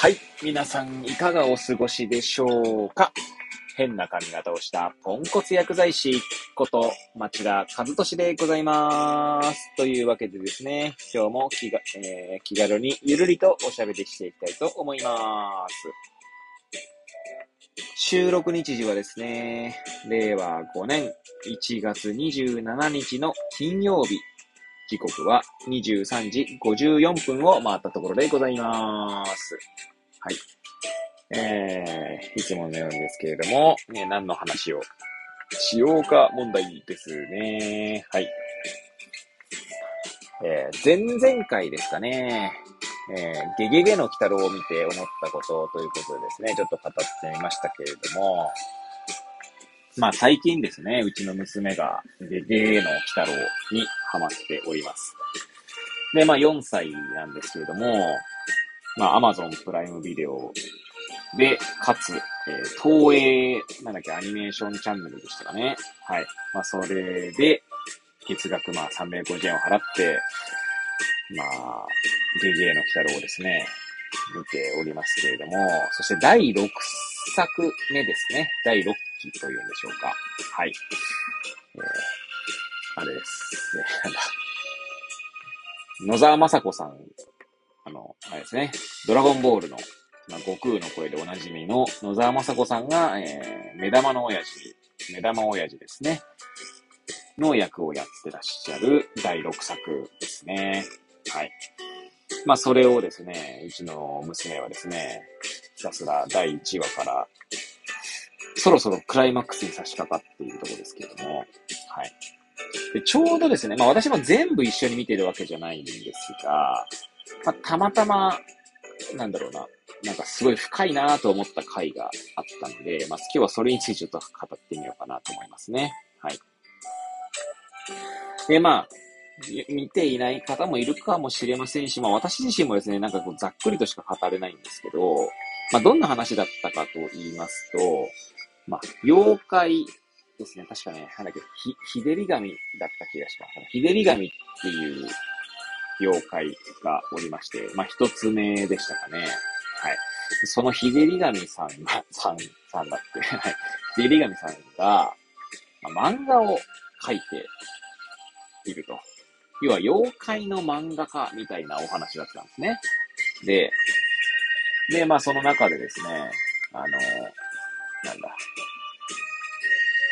[0.00, 0.16] はい。
[0.44, 3.12] 皆さん、いかがお過ごしでしょうか？
[3.76, 6.22] 変な髪型をしたポンコツ薬剤師
[6.54, 9.58] こと町田和俊でございます。
[9.76, 15.90] というわけでですね、今日も気が、えー気軽にゆるりとおしゃべりしていきたいと思いまーす。
[17.96, 21.12] 収録日時はですね、令和5年
[21.44, 24.16] 1月27日の金曜日。
[24.90, 29.58] 時刻は23時54分を回ったところでございます。
[30.28, 30.36] はい。
[31.30, 34.80] えー、いつものようにですけれども、ね、何の話を
[35.58, 38.04] しようか問題ですね。
[38.10, 38.28] はい。
[40.44, 42.52] えー、前々回ですかね、
[43.16, 48.50] えー、ゲゲゲの鬼太郎を見て思ったことということでですね、ちょっと語ってみましたけれども、
[49.96, 53.26] まあ最近ですね、うちの娘がゲゲゲの鬼太郎
[53.72, 55.16] にハマっております。
[56.12, 57.96] で、まあ4歳なんですけれども、
[58.98, 60.52] まあ Amazon プライムビデオ
[61.36, 62.20] で、かつ、えー
[62.82, 65.76] 東映、なんだっけ、アニメーションチャンネルでしたかね。
[66.04, 66.26] はい。
[66.54, 67.62] まあそれで、
[68.26, 70.18] 月額まあ350円を払って、
[71.36, 71.86] まあ、
[72.42, 73.66] ゲゲの鬼太郎をですね、
[74.34, 75.52] 見ておりますけれども、
[75.92, 76.68] そして第6
[77.36, 78.50] 作目ですね。
[78.64, 78.84] 第6
[79.20, 80.14] 期というんでしょうか。
[80.52, 80.72] はい。
[81.74, 81.82] えー、
[83.02, 83.50] あれです。
[86.06, 86.96] 野沢雅子さん、
[87.88, 88.70] あの、あれですね、
[89.06, 89.76] ドラゴンボールの、
[90.28, 96.20] まあ、悟空の声でおなじみの野沢雅子さんが、えー、目玉の親父、目玉親父ですね、
[97.38, 100.84] の役をやってらっしゃる第6作ですね。
[101.30, 101.50] はい。
[102.44, 105.22] まあ、それをですね、うちの娘はですね、
[105.76, 107.26] ひたすら第1話から、
[108.56, 111.44] そろそろクライマックスに差し掛かっているところですけども、は
[112.02, 112.12] い。
[112.92, 116.86] でちょうどですね、まあ私も全部一緒に見てるわけじゃないんですが、
[117.44, 118.38] まあ、たまたま、
[119.16, 119.66] なんだろうな、
[120.04, 122.04] なんかすごい深いなと思った回が
[122.36, 124.24] あったので、まあ今日はそれについてちょっと語
[124.54, 125.92] ってみようかなと思いますね。
[126.20, 126.38] はい。
[128.48, 128.88] で、まあ、
[129.68, 135.28] 見ていない方もいるかもしれませんし、まあ私自身もですね、なんかこうざっくりとしか語れないんですけど、
[135.72, 138.08] まあどんな話だったかと言いますと、
[138.66, 139.86] まあ妖怪
[140.38, 142.50] ですね、確かね、なんだっけ、ひ、日照り神
[142.80, 143.52] だった気がします。
[143.70, 144.30] 日照り神っ
[144.62, 145.08] ていう
[146.00, 149.18] 妖怪がおりまして、まあ一つ目でしたかね。
[149.20, 149.28] はい。
[150.44, 152.38] その日照り神さんが、 さん、
[152.70, 153.56] さんだって、 はい。
[153.96, 155.14] 日照り神さんが、
[155.94, 156.58] まあ、漫画を
[157.02, 157.46] 描いて
[158.66, 158.98] いると。
[159.60, 162.80] 要は妖怪の漫画家みたいなお話だったんですね。
[163.44, 163.72] で、
[164.90, 166.30] で、まあその中でですね、
[166.72, 166.84] あの、
[168.04, 168.36] なんだ、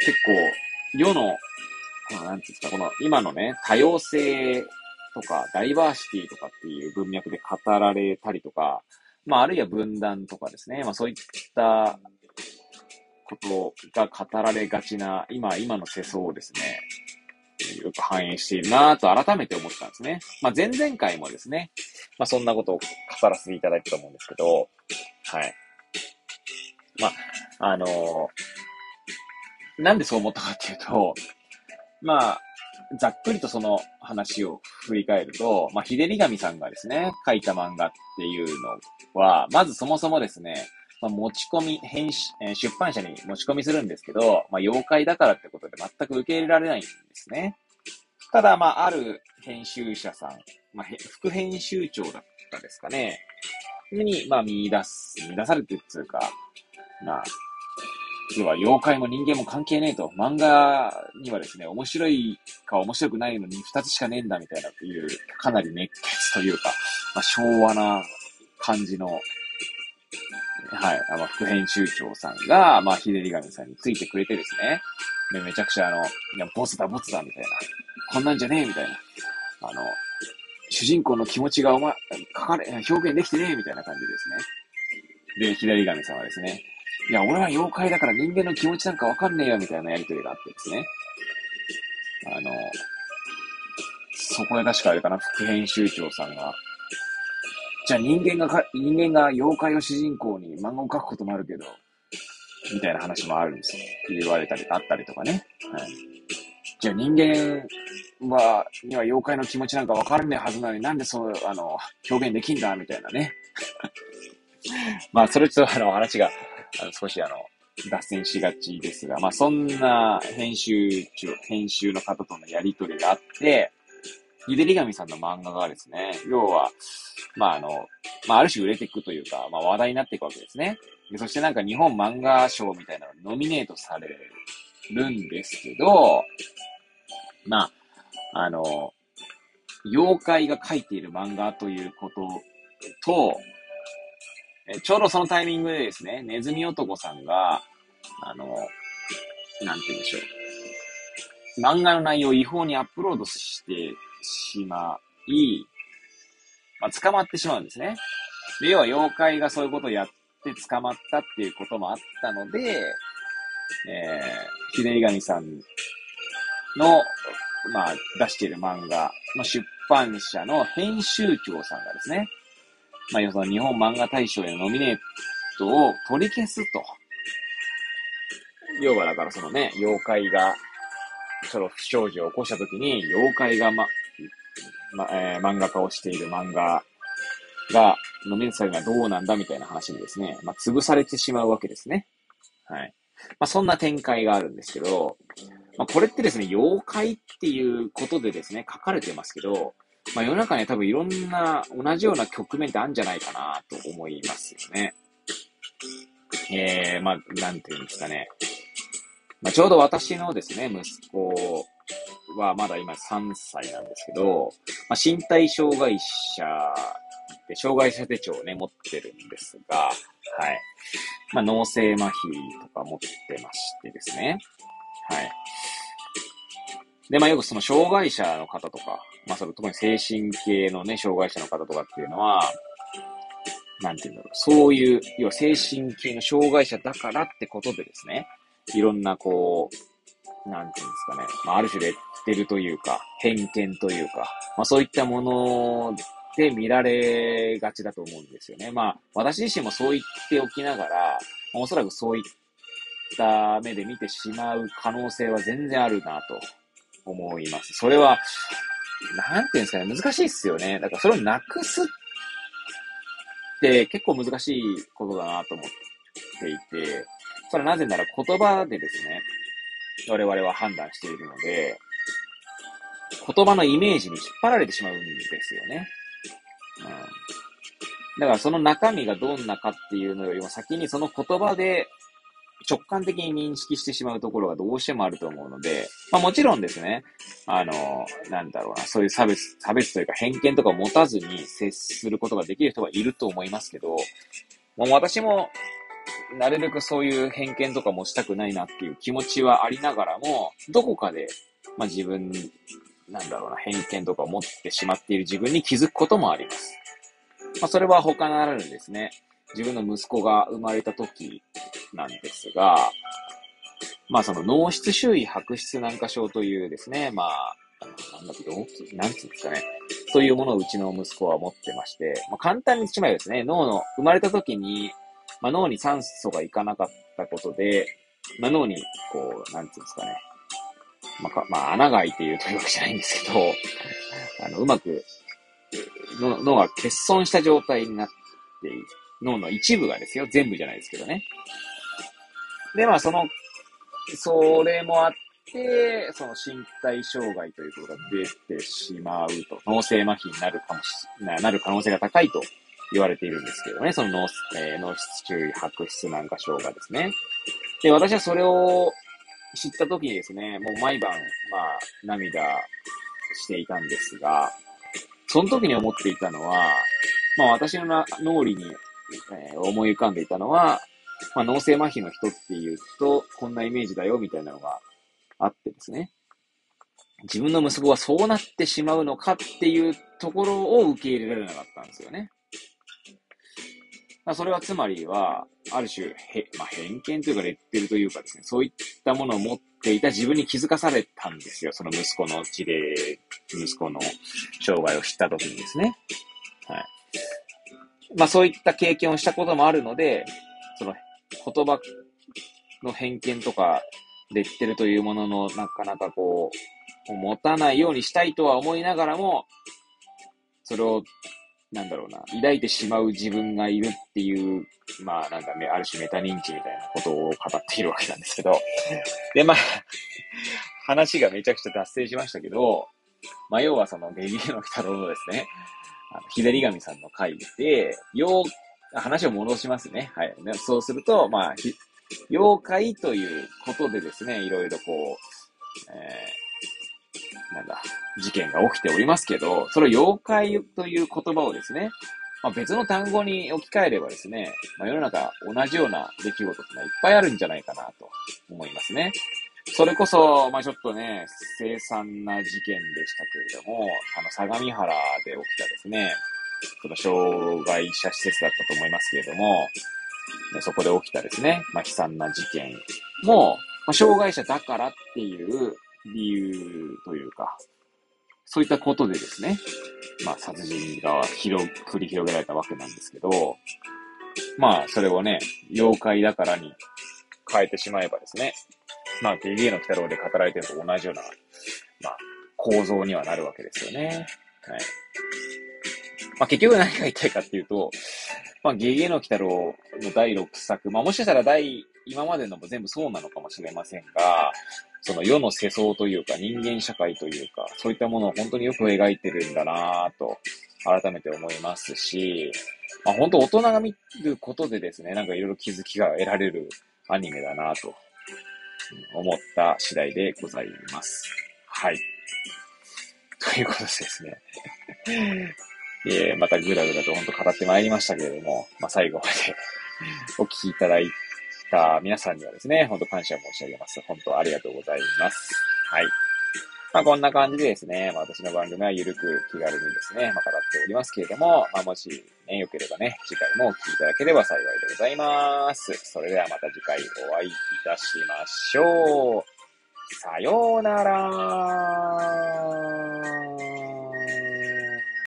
[0.05, 0.33] 結構、
[0.99, 1.37] 世の、
[2.09, 4.67] このなんていうんですか、この今のね、多様性
[5.21, 8.83] とか、ダイバーシティとかっていう文脈で語られたりとか、
[9.25, 11.15] まあ、あるいは分断とかですね、まあそういっ
[11.55, 11.99] た
[13.25, 16.81] ことが語られがちな、今、今の世相をですね、
[17.83, 20.21] よく反映しているなぁと改めて思ったんですね。
[20.43, 21.71] まあ前々回もですね、
[22.19, 24.69] まあそんなことを語らせていただいたと思うんですけど、
[25.25, 25.55] はい。
[27.01, 28.67] まあ、あのー
[29.79, 31.15] なんでそう思ったかっていうと、
[32.01, 32.41] まあ、
[32.99, 38.47] ざっくりとその話を振り返ると、まあ、日照り神さんがですね、書いた漫画っていう
[39.15, 40.55] のは、まずそもそもですね、
[41.03, 47.57] まあ、持ち込み、編集、え出版社に持ち込みするんですけど、まあ、妖怪だからってことで全く受け入れられないんですね。
[48.33, 50.31] ただ、まあ、ある編集者さん、
[50.73, 53.19] まあ、副編集長だったですかね、
[53.93, 56.21] に、まあ、見出す、見出されてるっていうか、
[57.05, 57.25] まあ、
[58.39, 60.13] 要は妖怪も人間も関係ねえと。
[60.17, 60.93] 漫画
[61.23, 66.73] にはですね、面白いか面白くないのに二つしかねえんだみたいなっていう、かなり熱血というか、
[67.15, 68.03] まあ、昭和な
[68.59, 74.81] 感じの、はい、あの、副編集長さんが、まあ、秀り神さんについてくれてですね、
[75.33, 76.01] で、めちゃくちゃあの、い
[76.39, 77.49] や、ボツだ、ボツだ、みたいな。
[78.13, 78.99] こんなんじゃねえ、みたいな。
[79.63, 79.81] あの、
[80.69, 81.95] 主人公の気持ちがお前、
[82.37, 84.29] 書かれ、表現できてねえ、みたいな感じです
[85.41, 85.49] ね。
[85.49, 86.63] で、左神さんはですね、
[87.09, 90.87] いや、俺は妖怪だから人間の気持ちなんかわかんねえよ、みたいなやりとりがあってですね。
[92.33, 92.51] あの、
[94.13, 96.53] そこで確かあれかな、副編集長さんが、
[97.87, 101.65] じゃあ人間がか、人間が妖怪を主人公に漫画を描くこともあるけど、
[102.75, 103.83] みたいな話もあるんですよ。
[104.09, 105.47] 言われたり、あったりとかね。
[105.73, 105.91] はい。
[106.81, 107.63] じゃあ人間
[108.29, 111.79] は、には妖怪の気持ちなんかわからねえはずなのになんでそう、あの、
[112.11, 113.33] 表現できんだ、みたいなね。
[115.13, 116.31] まあ、それちょっとあの、話が、
[116.93, 117.37] 少しあの、
[117.91, 123.73] 脱線しがちですが、まあそんな編集長、編集の方とのやりとりがあって、
[124.49, 126.71] ゆでりがみさんの漫画がですね、要は、
[127.37, 127.87] まあ、あの、
[128.29, 130.79] まあ、ある種売れていくというか、まあ、話題になっていくわけですね。
[131.11, 134.09] でそしてなんか日本漫画賞みたいなのにノミネートされ
[134.91, 136.23] るんですけど、
[137.45, 137.71] ま
[138.33, 138.93] あ、あの、
[139.85, 142.29] 妖怪が描いている漫画ということ
[143.05, 143.41] と、
[144.69, 147.63] えちょうどそのタイミングでですね、ネズミ男さんが、
[148.23, 148.47] あの、
[149.63, 151.61] なんて言うんでしょう。
[151.61, 154.99] 漫画の内容を違法にアップロードしてしま
[155.29, 155.65] い、
[156.81, 157.97] まあ、捕まってしまうんですね。
[158.61, 160.09] で、要は妖怪がそういうことをやっ
[160.45, 162.71] て捕まったっていうこともあったので、
[163.89, 165.45] えー、ひでりがみさん
[166.77, 167.03] の、
[167.73, 172.29] まあ、出している漫画の出版社の編集長さんがですね、
[173.13, 174.99] まあ、要するに日本漫画大賞へのノミネー
[175.59, 176.83] トを取り消すと。
[178.81, 180.55] 要はだからそのね、妖怪が、
[181.45, 183.87] その不祥事を起こしたときに、妖怪がま、
[184.93, 186.83] ま、えー、漫画家をしている漫画
[187.73, 192.07] が、ノミネートされるのはどうなんだみたいな話にですね、まあ、潰されてしまうわけですね。
[192.65, 192.95] はい。
[193.39, 195.17] まあ、そんな展開があるんですけど、
[195.79, 199.75] まあ、これってですね、妖怪っていうことでですね、書かれてますけど、
[200.15, 204.95] まあ、世の中に多分いろんな同じような局面ってあるんじゃないかなと思いますよね。
[206.51, 208.29] えー、まあ、なんていうんですかね。
[209.43, 211.67] まあ、ちょうど私のですね、息子
[212.39, 214.51] はまだ今3歳なんですけど、
[214.89, 215.99] まあ、身体障害
[216.37, 216.45] 者
[217.49, 220.61] で、障害者手帳をね、持ってるんですが、はい。
[221.33, 222.11] まあ、脳性麻痺
[222.63, 224.39] とか持ってましてですね。
[225.09, 225.31] はい。
[227.11, 232.41] で、まあよくその障害者の方とか、まあその特に精神系のね、障害者の方とかっていうのは、
[233.81, 238.27] なんていうんだろう、そういう、要は精神系の障害者だからってことでですね、
[238.75, 239.71] いろんなこ
[240.47, 241.95] う、なんていうんですかね、まあある種レッ
[242.25, 244.19] テルというか、偏見というか、
[244.57, 245.97] まあそういったもの
[246.37, 248.71] で見られがちだと思うんですよね。
[248.73, 251.19] まあ私自身もそう言っておきながら、
[251.55, 252.23] おそらくそういっ
[253.17, 256.41] た目で見てしまう可能性は全然あるなと
[257.07, 257.73] 思います。
[257.75, 258.19] それは、
[259.31, 260.79] なんていうんですかね、難しいっすよね。
[260.81, 261.87] だからそれをなくすっ
[263.61, 264.63] て結構難しい
[264.95, 265.67] ことだなと思っ
[266.41, 267.05] ていて、
[267.51, 269.23] それはなぜなら言葉でですね、
[270.09, 271.79] 我々は判断しているので、
[273.35, 275.89] 言葉のイメージに引っ張られてしまうんですよね。
[276.81, 276.87] うん。
[278.19, 281.87] だからその中身がどんなかっていうのよりも先にその言葉で
[282.69, 287.05] 直感的に認識してしまうところがどうしてもあると思うので、まあもちろんですね、
[287.47, 293.97] あの、なんだろうな、そういう差別、差別というか偏見とかを持たずに接することができる人はいると思いますけど、
[294.77, 295.49] もう私も、
[296.39, 301.29] なるべくそういう偏見とか持ちたくないなっていう気持ちはありながらも、どこかで、
[301.77, 302.33] まあ自分、
[303.09, 306.77] なんだろうな、偏見とかを持ってしまっている自分に気づくこともあります。
[307.61, 309.11] まあそれは他ならぬですね、
[309.57, 311.43] 自分の息子が生まれた時
[311.95, 312.91] なんですが、
[314.09, 317.57] まあその脳室周囲白質軟化症というですね、まあ、
[318.17, 319.63] なんだっけ、なんつうんですかね。
[320.13, 324.93] そういうものをうちの息子は持ってまして、まあ、簡単に言ってしまえばですね、脳の、生まれた時に、
[325.41, 327.87] まあ、脳に酸素がいかなかったことで、
[328.41, 328.77] まあ、脳に、
[329.13, 330.17] こう、なんつうんですかね。
[331.23, 333.55] まあ、かまあ、穴が開いているというわけじゃないんですけど、
[334.47, 335.05] あの、うまく、
[336.21, 338.09] 脳が欠損した状態になっ
[338.63, 338.73] てい。
[339.23, 340.27] 脳の一部がですよ。
[340.31, 341.25] 全部じゃないですけどね。
[342.75, 343.27] で、まあ、その、
[344.15, 345.13] それもあっ
[345.53, 352.43] て、その身体障害ということが出てしまうと、脳性麻痺になるかもし、ななる可能性が高いと
[352.93, 353.93] 言われているんですけどね。
[353.93, 357.11] その脳,、えー、脳室中位白質軟化症がですね。
[357.83, 358.93] で、私はそれを
[359.55, 361.13] 知った時にですね、もう毎晩、
[361.51, 362.43] まあ、涙
[363.35, 364.51] していたんですが、
[365.29, 366.71] その時に思っていたのは、
[367.37, 368.65] まあ私の脳裏に
[369.33, 370.81] えー、思い浮かんでいたのは、
[371.35, 374.79] まあ、脳性麻痺の人っていうと、こんなイメージだよ、みたいなのが
[375.39, 376.11] あってですね。
[377.23, 382.31] 自分の息子はそうなってしまうのかっていうところを受け入れられなかったんですよね。
[384.25, 388.73] まあ、それはつまりは、ある種、へ、まあ、偏見というかレッテルというかですね、そういっ
[389.05, 391.73] たものを持っていた自分に気づかされたんですよ。
[391.73, 394.01] その息子の事例、息子の
[394.61, 395.97] 障害を知った時にですね。
[396.67, 396.96] はい。
[398.17, 400.25] まあそういった経験をしたこともあるので、
[400.79, 400.95] その
[401.31, 401.79] 言葉
[402.83, 403.83] の偏見とか、
[404.35, 406.51] レッテルというもののなかなかこ
[407.09, 409.47] う、持たないようにしたいとは思いながらも、
[410.65, 411.03] それを、
[411.73, 414.65] なんだろうな、抱いてしまう自分がいるっていう、
[415.05, 418.53] まあなんかね、ある種メタ認知みたいなことを語っているわけなんですけど、
[419.35, 419.57] で、まあ、
[420.87, 422.87] 話がめちゃくちゃ脱線しましたけど、
[423.51, 425.47] まあ、要はその、ゲゲゲの鬼太郎のですね、
[426.17, 430.11] あの、左神さんの回で、よう、話を戻しますね。
[430.15, 430.35] はい。
[430.43, 431.55] ね、そうすると、まあ、
[432.31, 437.83] 妖怪ということでですね、いろいろこう、えー、なんだ、
[438.23, 441.91] 事件が起きておりますけど、それを妖怪という言葉をですね、
[442.43, 448.09] まあ、別の単語に置き換えればですね、まあ、世の中同じような出来事ってのはいっぱいあるんじゃないかなと
[448.51, 449.13] 思いますね。
[449.75, 451.27] それこそ、まあちょっとね、
[451.59, 454.95] 凄惨な事件でしたけれども、あの、相模原
[455.25, 456.13] で起きたですね、
[456.83, 459.69] その障害者施設だったと思いますけれども、
[460.55, 462.73] ね、そこで起きたですね、まあ悲惨な事件
[463.25, 465.75] も、まあ、障害者だからっていう
[466.15, 467.57] 理由というか、
[468.45, 469.59] そういったことでですね、
[470.25, 473.31] まあ殺人が広、繰り広げられたわけなんですけど、
[474.59, 475.39] まあそれをね、
[475.71, 476.73] 妖怪だからに
[477.51, 478.55] 変えてしまえばですね、
[479.23, 481.23] まあ、ゲゲの鬼太郎で語られてると同じような、
[482.03, 482.17] まあ、
[482.57, 484.27] 構造にはなるわけですよね。
[484.63, 484.81] はい。
[486.39, 487.91] まあ、結局何が言いたいかっていうと、
[488.63, 494.53] まあ、ゲゲの鬼太郎の第6作、まあ、もしかしたら第、今までのも全部そうなのかもしれませんが、
[495.01, 500.37] その世の世相というか人間社会というか、そういったものを本当によく描いてるんだなぁと、
[500.85, 502.51] 改めて思いますし、
[503.05, 506.69] まあ、本当大人が見ることでですね、なんかいろいろ気づきが得られる
[507.09, 507.95] アニメだなと
[509.15, 511.25] 思った次第でございます。
[511.67, 511.99] はい。
[513.39, 514.41] ということでですね。
[516.09, 519.31] えー、またぐだぐだと本当語ってまいりましたけれども、まあ、最後まで
[520.39, 521.11] お聞きいただい
[521.71, 524.01] た皆さんにはですね、本当感謝申し上げます。
[524.03, 525.55] 本当ありがとうございます。
[525.91, 526.07] はい。
[526.97, 532.09] まあ、こんな感じでですね、まあ、私の番組はゆるく気軽にですね、まあ、語っておりますけれども、まあ、もし
[532.49, 535.93] ね、良ければね、次回もお聴きいただければ幸いでございます。
[535.93, 536.97] それではまた次回
[537.31, 537.53] お会いい
[537.85, 539.45] たしましょう。
[540.23, 542.96] さようなら